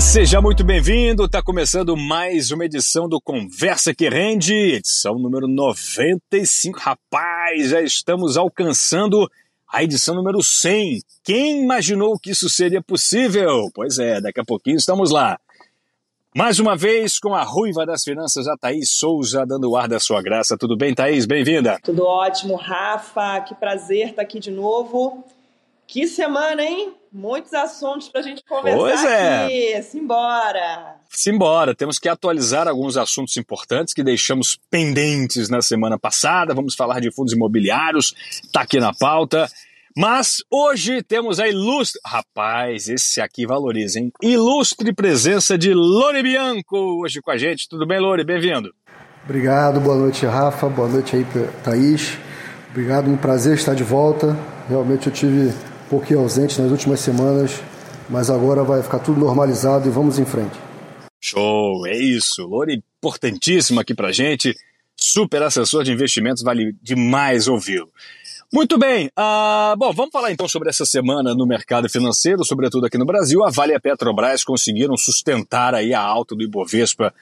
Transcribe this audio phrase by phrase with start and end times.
[0.00, 1.24] Seja muito bem-vindo.
[1.24, 6.78] Está começando mais uma edição do Conversa que Rende, edição número 95.
[6.78, 9.28] Rapaz, já estamos alcançando
[9.66, 11.02] a edição número 100.
[11.24, 13.68] Quem imaginou que isso seria possível?
[13.74, 15.36] Pois é, daqui a pouquinho estamos lá.
[16.34, 19.98] Mais uma vez com a ruiva das finanças, a Thaís Souza, dando o ar da
[19.98, 20.56] sua graça.
[20.56, 21.26] Tudo bem, Thaís?
[21.26, 21.78] Bem-vinda.
[21.82, 23.40] Tudo ótimo, Rafa.
[23.40, 25.24] Que prazer estar aqui de novo.
[25.88, 26.97] Que semana, hein?
[27.12, 29.44] Muitos assuntos para a gente conversar pois é.
[29.44, 29.82] aqui.
[29.82, 30.96] Simbora!
[31.08, 31.74] Simbora!
[31.74, 36.54] Temos que atualizar alguns assuntos importantes que deixamos pendentes na semana passada.
[36.54, 38.14] Vamos falar de fundos imobiliários,
[38.52, 39.48] tá aqui na pauta.
[39.96, 42.00] Mas hoje temos a ilustre.
[42.06, 44.12] Rapaz, esse aqui valoriza, hein?
[44.22, 47.68] Ilustre presença de Lore Bianco hoje com a gente.
[47.68, 48.22] Tudo bem, Lore?
[48.22, 48.72] Bem-vindo.
[49.24, 50.68] Obrigado, boa noite, Rafa.
[50.68, 51.26] Boa noite aí,
[51.64, 52.16] Thaís.
[52.70, 54.38] Obrigado, um prazer estar de volta.
[54.68, 55.52] Realmente eu tive
[55.88, 57.60] pouquinho ausente nas últimas semanas,
[58.08, 60.56] mas agora vai ficar tudo normalizado e vamos em frente.
[61.20, 62.46] Show, é isso.
[62.46, 64.56] Lore importantíssimo aqui pra gente,
[64.96, 67.90] super assessor de investimentos, vale demais ouvi-lo.
[68.52, 72.96] Muito bem, uh, bom, vamos falar então sobre essa semana no mercado financeiro, sobretudo aqui
[72.96, 73.44] no Brasil.
[73.44, 77.12] A Vale e a Petrobras conseguiram sustentar aí a alta do Ibovespa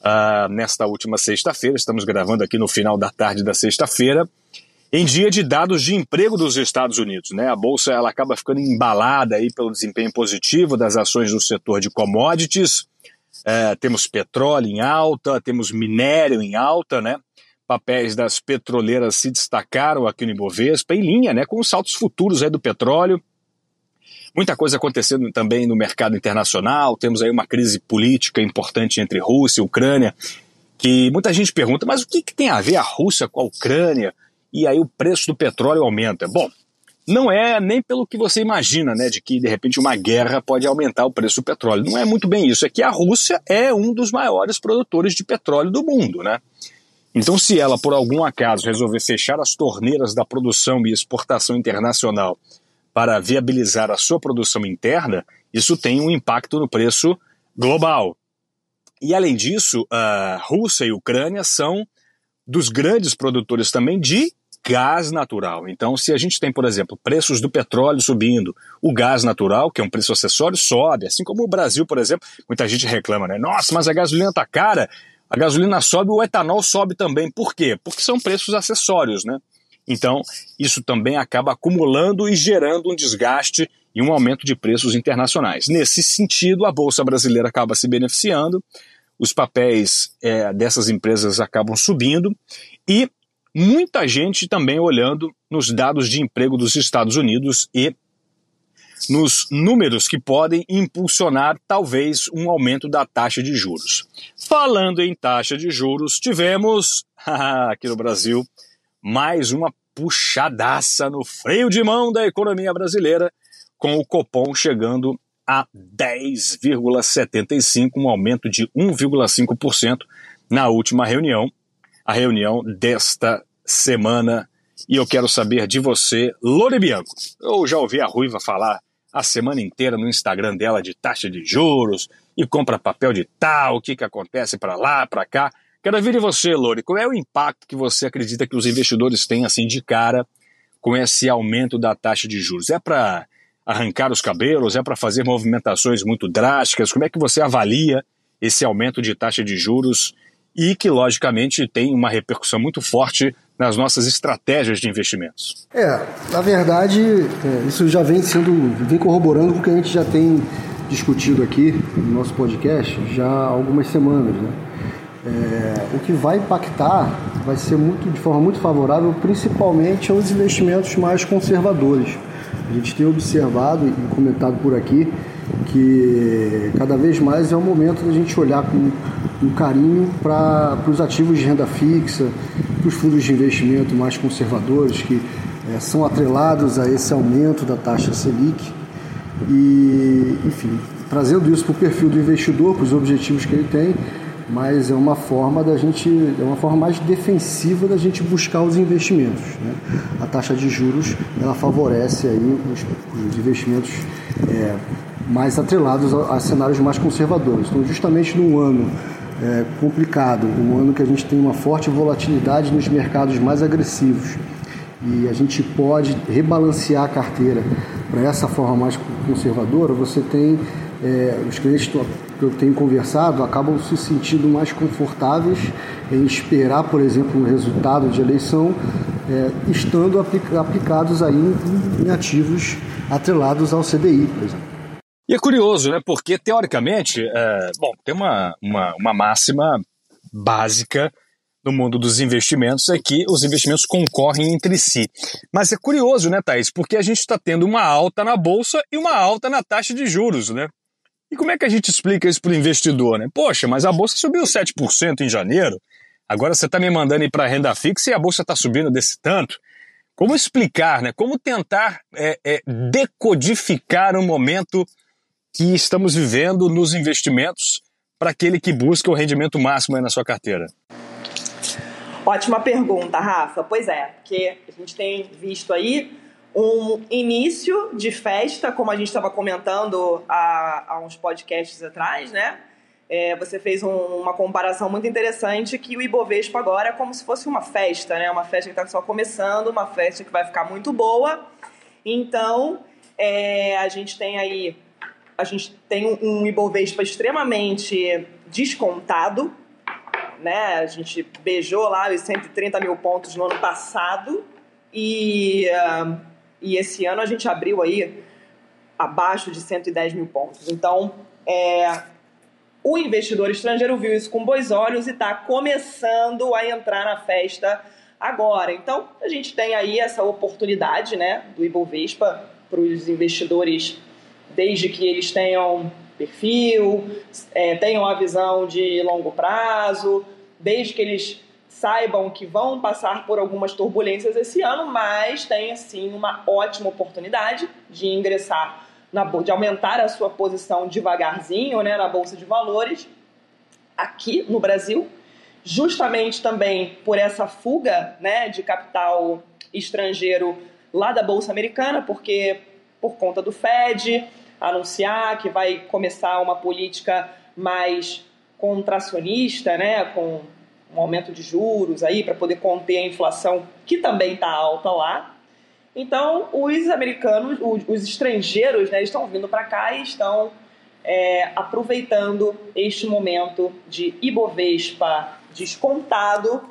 [0.00, 1.76] uh, nesta última sexta-feira.
[1.76, 4.26] Estamos gravando aqui no final da tarde da sexta-feira
[4.92, 7.30] em dia de dados de emprego dos Estados Unidos.
[7.30, 7.48] Né?
[7.48, 11.90] A bolsa ela acaba ficando embalada aí pelo desempenho positivo das ações do setor de
[11.90, 12.86] commodities.
[13.44, 17.18] É, temos petróleo em alta, temos minério em alta, né?
[17.66, 22.42] Papéis das petroleiras se destacaram aqui no Ibovespa, em linha né, com os saltos futuros
[22.42, 23.22] aí do petróleo.
[24.34, 26.96] Muita coisa acontecendo também no mercado internacional.
[26.96, 30.14] Temos aí uma crise política importante entre Rússia e Ucrânia,
[30.76, 33.44] que muita gente pergunta, mas o que, que tem a ver a Rússia com a
[33.44, 34.12] Ucrânia?
[34.52, 36.26] E aí o preço do petróleo aumenta.
[36.28, 36.50] Bom,
[37.06, 40.66] não é nem pelo que você imagina, né, de que de repente uma guerra pode
[40.66, 41.84] aumentar o preço do petróleo.
[41.84, 42.64] Não é muito bem isso.
[42.64, 46.40] É que a Rússia é um dos maiores produtores de petróleo do mundo, né?
[47.12, 52.38] Então, se ela por algum acaso resolver fechar as torneiras da produção e exportação internacional
[52.94, 57.18] para viabilizar a sua produção interna, isso tem um impacto no preço
[57.56, 58.16] global.
[59.02, 61.84] E além disso, a Rússia e a Ucrânia são
[62.46, 64.32] dos grandes produtores também de
[64.66, 65.68] gás natural.
[65.68, 69.80] Então, se a gente tem, por exemplo, preços do petróleo subindo, o gás natural, que
[69.80, 71.06] é um preço acessório, sobe.
[71.06, 73.38] Assim como o Brasil, por exemplo, muita gente reclama, né?
[73.38, 74.88] Nossa, mas a gasolina está cara.
[75.28, 77.30] A gasolina sobe, o etanol sobe também.
[77.30, 77.78] Por quê?
[77.82, 79.38] Porque são preços acessórios, né?
[79.88, 80.20] Então,
[80.58, 85.68] isso também acaba acumulando e gerando um desgaste e um aumento de preços internacionais.
[85.68, 88.62] Nesse sentido, a Bolsa Brasileira acaba se beneficiando,
[89.18, 92.34] os papéis é, dessas empresas acabam subindo
[92.88, 93.10] e
[93.54, 97.94] muita gente também olhando nos dados de emprego dos Estados Unidos e
[99.08, 104.06] nos números que podem impulsionar talvez um aumento da taxa de juros.
[104.36, 107.06] Falando em taxa de juros, tivemos
[107.70, 108.44] aqui no Brasil
[109.02, 113.32] mais uma puxadaça no freio de mão da economia brasileira,
[113.78, 119.98] com o Copom chegando a 10,75, um aumento de 1,5%
[120.48, 121.50] na última reunião
[122.10, 124.48] a reunião desta semana.
[124.88, 127.14] E eu quero saber de você, Lore Bianco.
[127.40, 128.80] Eu já ouvi a Ruiva falar
[129.12, 133.76] a semana inteira no Instagram dela de taxa de juros e compra papel de tal,
[133.76, 135.52] o que, que acontece para lá, para cá.
[135.80, 139.24] Quero ouvir de você, Lore, qual é o impacto que você acredita que os investidores
[139.24, 140.26] têm assim de cara
[140.80, 142.70] com esse aumento da taxa de juros?
[142.70, 143.24] É para
[143.64, 144.74] arrancar os cabelos?
[144.74, 146.92] É para fazer movimentações muito drásticas?
[146.92, 148.04] Como é que você avalia
[148.40, 150.12] esse aumento de taxa de juros
[150.60, 155.66] e que, logicamente, tem uma repercussão muito forte nas nossas estratégias de investimentos.
[155.72, 158.52] É, na verdade, é, isso já vem sendo,
[158.84, 160.42] vem corroborando com o que a gente já tem
[160.90, 164.52] discutido aqui no nosso podcast já há algumas semanas, né?
[165.24, 167.08] É, o que vai impactar
[167.46, 172.18] vai ser muito, de forma muito favorável, principalmente aos investimentos mais conservadores.
[172.68, 175.10] A gente tem observado e comentado por aqui
[175.66, 178.90] que cada vez mais é o momento da gente olhar com
[179.50, 182.28] carinho para os ativos de renda fixa,
[182.80, 185.20] para os fundos de investimento mais conservadores, que
[185.74, 188.72] é, são atrelados a esse aumento da taxa Selic.
[189.48, 193.94] E, enfim, trazendo isso para o perfil do investidor, para os objetivos que ele tem,
[194.48, 196.08] mas é uma forma da gente,
[196.38, 199.42] é uma forma mais defensiva da gente buscar os investimentos.
[199.64, 199.74] Né?
[200.20, 202.84] A taxa de juros ela favorece aí os,
[203.30, 203.90] os investimentos
[204.48, 204.76] é,
[205.30, 207.68] mais atrelados a, a, cenários mais conservadores.
[207.68, 208.90] Então, justamente num ano
[209.42, 214.36] é, complicado, um ano que a gente tem uma forte volatilidade nos mercados mais agressivos
[215.02, 217.62] e a gente pode rebalancear a carteira
[218.10, 220.58] para essa forma mais conservadora, você tem
[221.02, 225.58] é, os clientes que eu tenho conversado acabam se sentindo mais confortáveis
[226.12, 228.74] em esperar, por exemplo, um resultado de eleição,
[229.30, 232.76] é, estando aplicados aí em, em ativos
[233.08, 234.69] atrelados ao CDI, por exemplo.
[235.30, 236.00] E é curioso, né?
[236.04, 239.80] Porque, teoricamente, é, bom, tem uma, uma, uma máxima
[240.32, 241.12] básica
[241.64, 245.08] no mundo dos investimentos é que os investimentos concorrem entre si.
[245.54, 246.68] Mas é curioso, né, Thaís?
[246.68, 250.04] Porque a gente está tendo uma alta na bolsa e uma alta na taxa de
[250.04, 250.66] juros, né?
[251.30, 253.28] E como é que a gente explica isso para o investidor, né?
[253.32, 255.80] Poxa, mas a bolsa subiu 7% em janeiro,
[256.28, 259.16] agora você está me mandando ir para renda fixa e a bolsa está subindo desse
[259.22, 259.60] tanto.
[260.16, 261.12] Como explicar, né?
[261.12, 264.84] Como tentar é, é, decodificar o momento
[265.52, 267.82] que estamos vivendo nos investimentos
[268.18, 270.66] para aquele que busca o rendimento máximo na sua carteira?
[272.24, 273.64] Ótima pergunta, Rafa.
[273.64, 276.12] Pois é, porque a gente tem visto aí
[276.54, 282.58] um início de festa, como a gente estava comentando há, há, uns podcasts atrás, né?
[283.08, 287.24] É, você fez um, uma comparação muito interessante que o Ibovespa agora é como se
[287.24, 288.30] fosse uma festa, né?
[288.30, 291.46] Uma festa que está só começando, uma festa que vai ficar muito boa.
[292.04, 292.84] Então,
[293.18, 294.76] é, a gente tem aí
[295.40, 299.52] a gente tem um, Ibovespa extremamente descontado,
[300.38, 300.74] né?
[300.74, 304.44] A gente beijou lá os 130 mil pontos no ano passado
[304.92, 306.20] e, uh,
[306.60, 308.22] e esse ano a gente abriu aí
[308.98, 310.68] abaixo de 110 mil pontos.
[310.68, 311.14] Então,
[311.46, 312.02] é,
[312.84, 317.82] o investidor estrangeiro viu isso com bons olhos e está começando a entrar na festa
[318.18, 318.72] agora.
[318.72, 323.98] Então, a gente tem aí essa oportunidade né, do Ibovespa para os investidores,
[324.54, 327.08] desde que eles tenham perfil,
[327.54, 330.24] é, tenham a visão de longo prazo,
[330.58, 336.12] desde que eles saibam que vão passar por algumas turbulências esse ano, mas tem sim
[336.12, 342.36] uma ótima oportunidade de ingressar na de aumentar a sua posição devagarzinho, né, na bolsa
[342.36, 343.08] de valores
[343.96, 345.08] aqui no Brasil,
[345.64, 349.42] justamente também por essa fuga, né, de capital
[349.72, 350.56] estrangeiro
[350.92, 352.60] lá da bolsa americana, porque
[353.00, 354.28] por conta do Fed,
[354.60, 358.24] anunciar que vai começar uma política mais
[358.58, 360.42] contracionista, né, com
[360.94, 365.34] um aumento de juros aí para poder conter a inflação que também está alta lá.
[365.94, 367.58] Então, os americanos,
[367.88, 370.52] os, estrangeiros, né, estão vindo para cá e estão
[371.02, 376.62] é, aproveitando este momento de Ibovespa descontado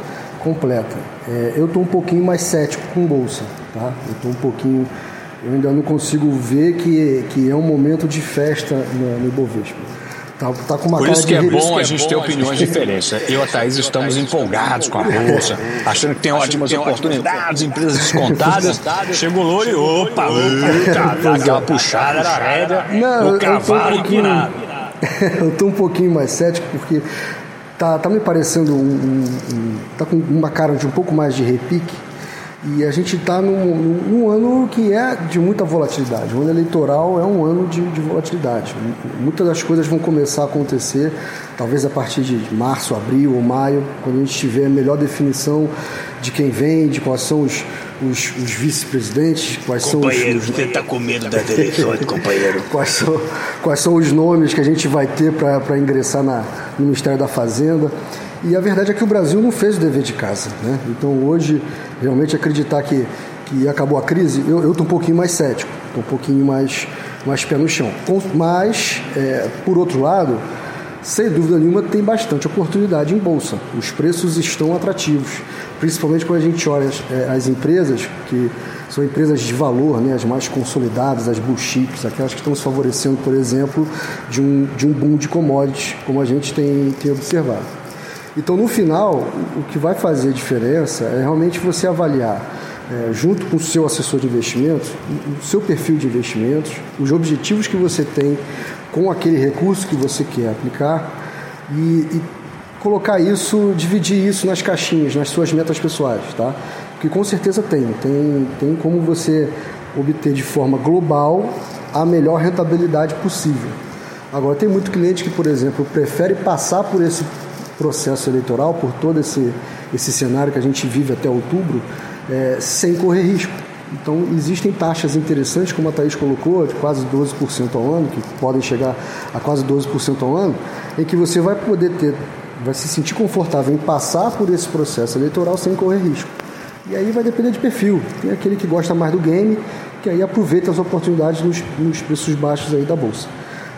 [0.41, 0.97] completa.
[1.29, 3.43] É, eu estou um pouquinho mais cético com bolsa,
[3.75, 3.93] tá?
[4.07, 4.87] Eu estou um pouquinho,
[5.45, 9.97] eu ainda não consigo ver que, que é um momento de festa no, no Ibovespa.
[10.39, 13.11] Tá, tá com uma Por isso que é bom a gente é ter opiniões diferentes.
[13.11, 13.23] Né?
[13.29, 17.97] Eu e a Thaís estamos empolgados com a bolsa, achando que tem ótimas oportunidades, empresas
[17.97, 18.81] descontadas.
[19.13, 24.76] Chega o louro e opa, opa dá aquela puxada na rédea, Não, cavalo empinado.
[25.41, 27.03] eu estou um pouquinho mais cético porque
[27.79, 29.25] tá, tá me parecendo um,
[29.55, 31.95] um, tá com uma cara de um pouco mais de repique
[32.65, 36.35] e a gente está num, num, ano que é de muita volatilidade.
[36.35, 38.75] O ano eleitoral é um ano de, de, volatilidade.
[39.21, 41.13] Muitas das coisas vão começar a acontecer,
[41.57, 45.69] talvez a partir de março, abril ou maio, quando a gente tiver a melhor definição
[46.21, 47.65] de quem vem, de quais são os,
[48.03, 50.57] os, os vice-presidentes, quais companheiro, são os.
[50.57, 52.63] Você está com medo das eleições, companheiro.
[52.71, 53.21] quais, são,
[53.63, 56.45] quais são os nomes que a gente vai ter para ingressar na,
[56.79, 57.91] no Ministério da Fazenda.
[58.45, 60.51] E a verdade é que o Brasil não fez o dever de casa.
[60.63, 60.79] Né?
[60.89, 61.63] Então hoje,
[62.01, 63.07] realmente acreditar que,
[63.47, 66.87] que acabou a crise, eu estou um pouquinho mais cético, estou um pouquinho mais,
[67.25, 67.91] mais pé no chão.
[68.35, 70.39] Mas, é, por outro lado,
[71.07, 73.57] sem dúvida nenhuma, tem bastante oportunidade em bolsa.
[73.79, 75.41] Os preços estão atrativos,
[75.79, 78.51] principalmente quando a gente olha as, é, as empresas que
[78.91, 82.63] são empresas de valor, né, as mais consolidadas, as blue chips, aquelas que estão se
[82.63, 83.87] favorecendo, por exemplo,
[84.29, 87.63] de um, de um boom de commodities, como a gente tem, tem observado.
[88.37, 92.43] Então, no final, o que vai fazer diferença é realmente você avaliar,
[92.91, 94.91] é, junto com o seu assessor de investimentos,
[95.41, 98.37] o seu perfil de investimentos, os objetivos que você tem
[98.97, 101.13] com aquele recurso que você quer aplicar
[101.71, 102.23] e, e
[102.81, 106.55] colocar isso, dividir isso nas caixinhas, nas suas metas pessoais, tá?
[106.93, 109.53] Porque com certeza tem, tem, tem como você
[109.95, 111.53] obter de forma global
[111.93, 113.69] a melhor rentabilidade possível.
[114.33, 117.23] Agora, tem muito cliente que, por exemplo, prefere passar por esse
[117.77, 119.53] processo eleitoral, por todo esse,
[119.93, 121.83] esse cenário que a gente vive até outubro,
[122.31, 123.53] é, sem correr risco.
[123.93, 128.61] Então, existem taxas interessantes, como a Thaís colocou, de quase 12% ao ano, que podem
[128.61, 128.97] chegar
[129.33, 130.57] a quase 12% ao ano,
[130.99, 132.15] em que você vai poder ter,
[132.65, 136.29] vai se sentir confortável em passar por esse processo eleitoral sem correr risco.
[136.91, 138.01] E aí vai depender de perfil.
[138.21, 139.59] Tem aquele que gosta mais do game,
[140.03, 143.29] que aí aproveita as oportunidades nos, nos preços baixos aí da bolsa.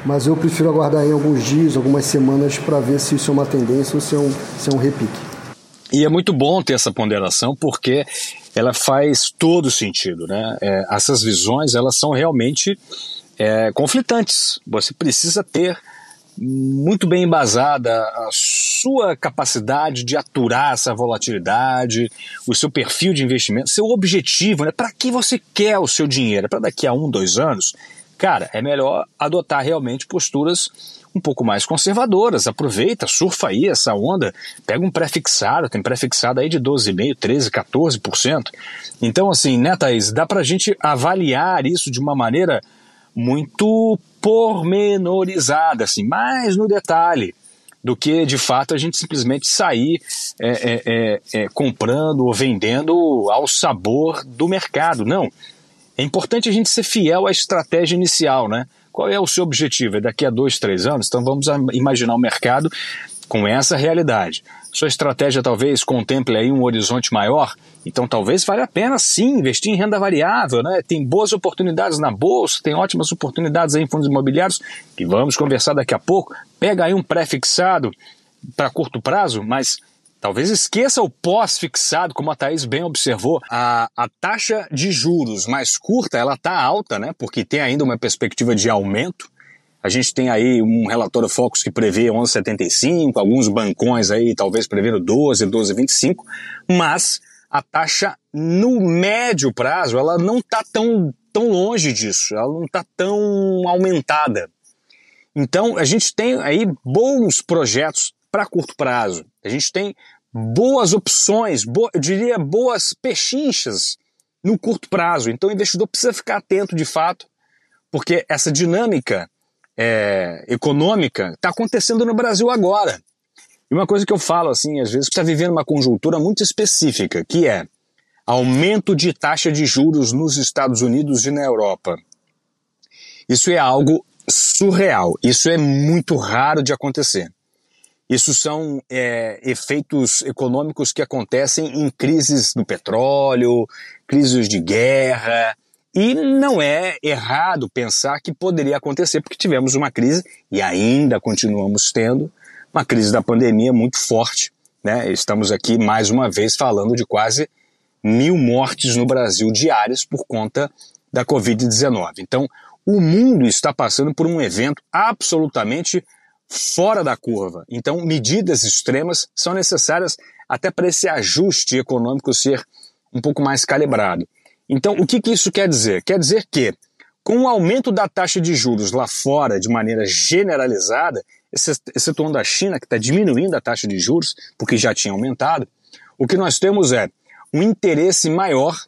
[0.04, 3.46] Mas eu prefiro aguardar aí alguns dias, algumas semanas, para ver se isso é uma
[3.46, 5.18] tendência ou se é um, se é um repique.
[5.90, 8.04] E é muito bom ter essa ponderação porque
[8.58, 10.56] ela faz todo sentido, né?
[10.60, 12.78] É, essas visões elas são realmente
[13.38, 14.58] é, conflitantes.
[14.66, 15.78] Você precisa ter
[16.40, 22.08] muito bem embasada a sua capacidade de aturar essa volatilidade,
[22.46, 24.72] o seu perfil de investimento, seu objetivo, né?
[24.72, 26.48] Para que você quer o seu dinheiro?
[26.48, 27.74] Para daqui a um, dois anos?
[28.16, 30.68] Cara, é melhor adotar realmente posturas
[31.18, 32.46] um pouco mais conservadoras.
[32.46, 34.32] Aproveita, surfa aí essa onda,
[34.66, 38.42] pega um pré-fixado, tem pré-fixado aí de 12,5%, 13%, 14%.
[39.02, 42.60] Então, assim, né, Thaís, dá pra gente avaliar isso de uma maneira
[43.14, 47.34] muito pormenorizada, assim, mais no detalhe
[47.82, 50.00] do que de fato a gente simplesmente sair
[50.40, 52.92] é, é, é, é comprando ou vendendo
[53.30, 55.04] ao sabor do mercado.
[55.04, 55.30] Não.
[55.96, 58.66] É importante a gente ser fiel à estratégia inicial, né?
[58.98, 59.98] Qual é o seu objetivo?
[59.98, 61.06] É daqui a dois, três anos?
[61.06, 62.68] Então vamos imaginar o mercado
[63.28, 64.42] com essa realidade.
[64.72, 67.54] Sua estratégia talvez contemple aí um horizonte maior,
[67.86, 70.82] então talvez valha a pena sim investir em renda variável, né?
[70.84, 74.60] Tem boas oportunidades na bolsa, tem ótimas oportunidades aí em fundos imobiliários,
[74.96, 76.34] que vamos conversar daqui a pouco.
[76.58, 77.92] Pega aí um pré-fixado
[78.56, 79.78] para curto prazo, mas
[80.20, 83.40] Talvez esqueça o pós-fixado, como a Thaís bem observou.
[83.48, 87.12] A, a taxa de juros mais curta, ela está alta, né?
[87.16, 89.30] Porque tem ainda uma perspectiva de aumento.
[89.80, 94.98] A gente tem aí um relatório Focus que prevê 11,75, alguns bancões aí talvez prevendo
[94.98, 96.16] 12, 12,25,
[96.68, 102.64] mas a taxa no médio prazo, ela não está tão, tão longe disso, ela não
[102.64, 103.16] está tão
[103.68, 104.50] aumentada.
[105.34, 109.24] Então, a gente tem aí bons projetos para curto prazo.
[109.48, 109.94] A gente tem
[110.32, 113.96] boas opções, bo eu diria boas pechinchas
[114.42, 115.30] no curto prazo.
[115.30, 117.26] Então o investidor precisa ficar atento de fato,
[117.90, 119.28] porque essa dinâmica
[119.76, 123.00] é, econômica está acontecendo no Brasil agora.
[123.70, 127.24] E uma coisa que eu falo assim, às vezes, está vivendo uma conjuntura muito específica,
[127.24, 127.66] que é
[128.26, 131.96] aumento de taxa de juros nos Estados Unidos e na Europa.
[133.28, 137.30] Isso é algo surreal, isso é muito raro de acontecer.
[138.08, 143.66] Isso são é, efeitos econômicos que acontecem em crises do petróleo,
[144.06, 145.54] crises de guerra.
[145.94, 151.90] E não é errado pensar que poderia acontecer, porque tivemos uma crise, e ainda continuamos
[151.92, 152.32] tendo,
[152.72, 154.52] uma crise da pandemia muito forte.
[154.82, 155.12] Né?
[155.12, 157.48] Estamos aqui mais uma vez falando de quase
[158.02, 160.70] mil mortes no Brasil diárias por conta
[161.12, 162.12] da Covid-19.
[162.20, 162.46] Então,
[162.86, 166.02] o mundo está passando por um evento absolutamente
[166.48, 167.64] fora da curva.
[167.68, 170.16] Então, medidas extremas são necessárias
[170.48, 172.64] até para esse ajuste econômico ser
[173.12, 174.26] um pouco mais calibrado.
[174.68, 176.02] Então, o que, que isso quer dizer?
[176.02, 176.74] Quer dizer que,
[177.22, 181.22] com o aumento da taxa de juros lá fora de maneira generalizada,
[181.94, 185.66] excetuando a China, que está diminuindo a taxa de juros, porque já tinha aumentado,
[186.16, 187.08] o que nós temos é
[187.52, 188.78] um interesse maior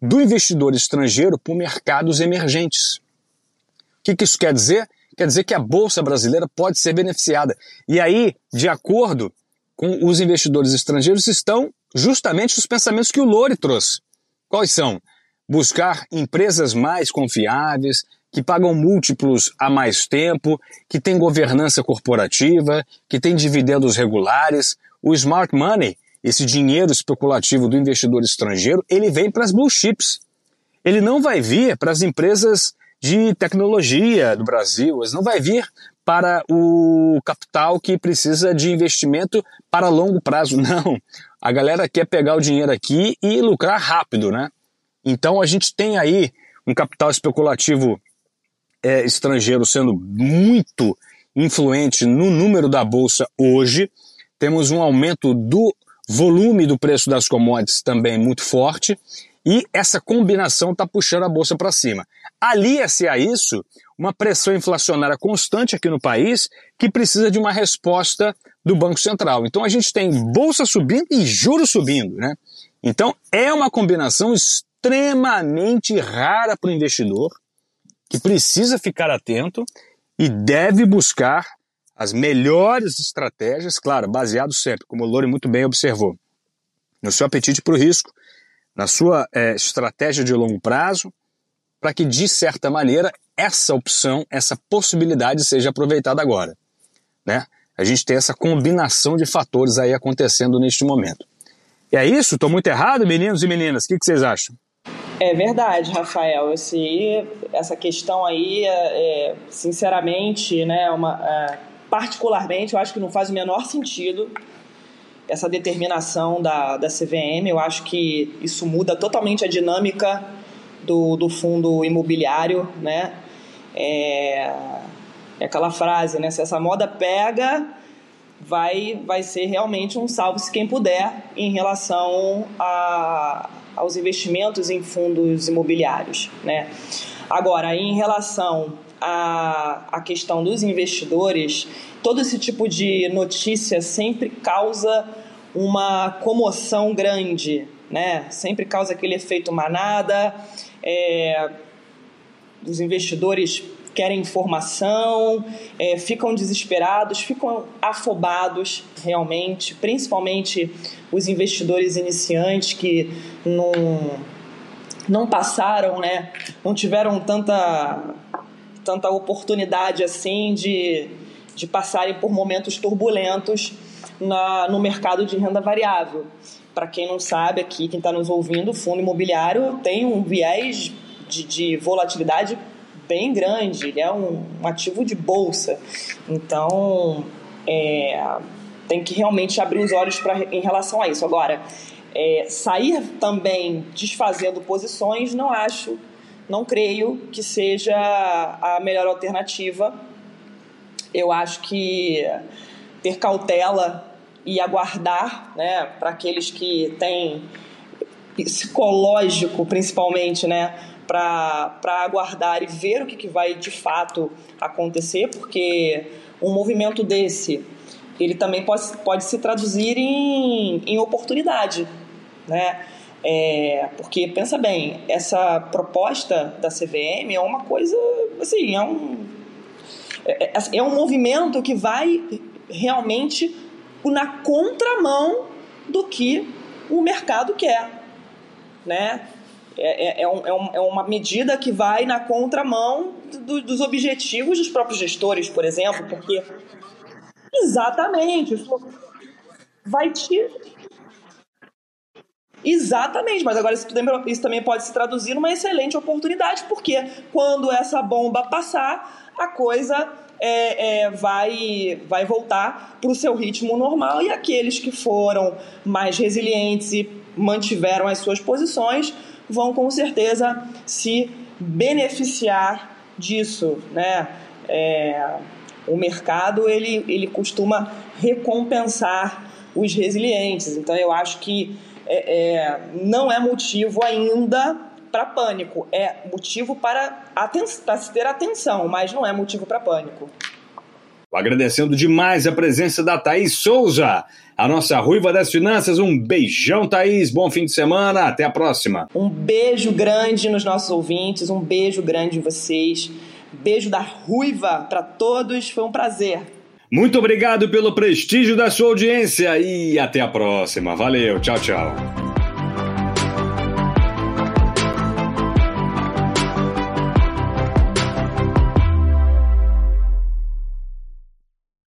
[0.00, 2.96] do investidor estrangeiro por mercados emergentes.
[2.96, 4.88] O que, que isso quer dizer?
[5.20, 7.54] Quer dizer que a Bolsa Brasileira pode ser beneficiada.
[7.86, 9.30] E aí, de acordo
[9.76, 14.00] com os investidores estrangeiros, estão justamente os pensamentos que o Lore trouxe.
[14.48, 14.98] Quais são?
[15.46, 18.02] Buscar empresas mais confiáveis,
[18.32, 24.74] que pagam múltiplos há mais tempo, que têm governança corporativa, que têm dividendos regulares.
[25.02, 30.18] O smart money, esse dinheiro especulativo do investidor estrangeiro, ele vem para as blue chips.
[30.82, 35.66] Ele não vai vir para as empresas de tecnologia do Brasil, não vai vir
[36.04, 41.00] para o capital que precisa de investimento para longo prazo, não.
[41.40, 44.50] A galera quer pegar o dinheiro aqui e lucrar rápido, né?
[45.04, 46.30] Então a gente tem aí
[46.66, 48.00] um capital especulativo
[48.82, 50.96] é, estrangeiro sendo muito
[51.34, 53.90] influente no número da bolsa hoje.
[54.38, 55.74] Temos um aumento do
[56.08, 58.98] volume do preço das commodities também muito forte
[59.46, 62.06] e essa combinação está puxando a bolsa para cima.
[62.40, 63.64] Alia-se a isso
[63.98, 66.48] uma pressão inflacionária constante aqui no país
[66.78, 69.44] que precisa de uma resposta do Banco Central.
[69.46, 72.34] Então a gente tem bolsa subindo e juros subindo, né?
[72.82, 77.30] Então é uma combinação extremamente rara para o investidor
[78.08, 79.64] que precisa ficar atento
[80.18, 81.46] e deve buscar
[81.94, 86.16] as melhores estratégias, claro, baseado sempre, como o Lore muito bem observou,
[87.02, 88.10] no seu apetite para o risco,
[88.74, 91.12] na sua é, estratégia de longo prazo,
[91.80, 96.56] para que, de certa maneira, essa opção, essa possibilidade seja aproveitada agora.
[97.24, 97.46] Né?
[97.76, 101.24] A gente tem essa combinação de fatores aí acontecendo neste momento.
[101.90, 102.34] E é isso?
[102.34, 103.84] Estou muito errado, meninos e meninas?
[103.84, 104.54] O que, que vocês acham?
[105.18, 106.52] É verdade, Rafael.
[106.52, 113.10] Esse, essa questão aí, é, é sinceramente, né, uma, é, particularmente, eu acho que não
[113.10, 114.30] faz o menor sentido
[115.28, 117.46] essa determinação da, da CVM.
[117.48, 120.24] Eu acho que isso muda totalmente a dinâmica
[120.84, 123.14] do, do fundo imobiliário, né?
[123.74, 124.52] É,
[125.38, 126.30] é aquela frase, né?
[126.30, 127.66] Se essa moda pega,
[128.40, 135.48] vai, vai ser realmente um salve-se quem puder em relação a, aos investimentos em fundos
[135.48, 136.68] imobiliários, né?
[137.28, 141.68] Agora, em relação à, à questão dos investidores,
[142.02, 145.08] todo esse tipo de notícia sempre causa
[145.54, 148.26] uma comoção grande, né?
[148.30, 150.34] Sempre causa aquele efeito manada,
[150.82, 151.50] é,
[152.66, 153.62] os investidores
[153.94, 155.44] querem informação,
[155.78, 160.70] é, ficam desesperados, ficam afobados realmente, principalmente
[161.10, 163.10] os investidores iniciantes que
[163.44, 163.72] não,
[165.08, 166.32] não passaram, né,
[166.64, 168.14] não tiveram tanta,
[168.84, 171.08] tanta oportunidade assim de,
[171.54, 173.72] de passarem por momentos turbulentos
[174.20, 176.26] na, no mercado de renda variável.
[176.74, 180.92] Para quem não sabe aqui, quem está nos ouvindo, o fundo imobiliário tem um viés
[181.28, 182.58] de, de volatilidade
[183.08, 185.80] bem grande, ele é um, um ativo de bolsa.
[186.28, 187.24] Então,
[187.66, 188.38] é,
[188.86, 191.24] tem que realmente abrir os olhos pra, em relação a isso.
[191.24, 191.60] Agora,
[192.14, 195.98] é, sair também desfazendo posições, não acho,
[196.48, 199.94] não creio que seja a melhor alternativa.
[201.12, 202.24] Eu acho que
[203.02, 204.09] ter cautela
[204.50, 207.44] e aguardar, né, para aqueles que têm
[208.34, 210.74] psicológico, principalmente, né,
[211.06, 214.28] para aguardar e ver o que, que vai de fato
[214.60, 216.04] acontecer, porque
[216.42, 217.64] um movimento desse
[218.18, 221.86] ele também pode, pode se traduzir em, em oportunidade,
[222.46, 222.86] né?
[223.22, 227.96] É, porque pensa bem, essa proposta da CVM é uma coisa
[228.40, 229.26] assim, é um
[230.24, 232.22] é, é, é um movimento que vai
[232.68, 233.54] realmente
[234.04, 235.46] na contramão
[235.88, 236.48] do que
[236.88, 237.90] o mercado quer,
[238.86, 239.28] né?
[239.76, 244.58] É, é, é, é, um, é uma medida que vai na contramão do, dos objetivos
[244.58, 246.42] dos próprios gestores, por exemplo, porque
[247.54, 248.66] exatamente
[249.84, 250.48] vai te
[252.62, 253.74] Exatamente, mas agora
[254.26, 260.12] isso também pode se traduzir numa excelente oportunidade, porque quando essa bomba passar, a coisa
[260.40, 266.16] é, é, vai, vai voltar para o seu ritmo normal e aqueles que foram mais
[266.16, 269.12] resilientes e mantiveram as suas posições
[269.48, 274.28] vão com certeza se beneficiar disso, né?
[274.68, 275.36] É,
[275.86, 281.76] o mercado ele, ele costuma recompensar os resilientes, então eu acho que
[282.06, 284.76] é, é, não é motivo ainda
[285.10, 290.30] para pânico, é motivo para, para se ter atenção, mas não é motivo para pânico.
[291.32, 294.24] Agradecendo demais a presença da Thaís Souza,
[294.56, 296.00] a nossa ruiva das finanças.
[296.00, 297.30] Um beijão, Thaís.
[297.30, 298.22] Bom fim de semana.
[298.22, 299.06] Até a próxima.
[299.14, 301.48] Um beijo grande nos nossos ouvintes.
[301.48, 303.10] Um beijo grande em vocês.
[303.52, 305.70] Beijo da ruiva para todos.
[305.70, 306.40] Foi um prazer.
[306.90, 310.96] Muito obrigado pelo prestígio da sua audiência e até a próxima.
[310.96, 311.38] Valeu.
[311.38, 312.29] Tchau, tchau.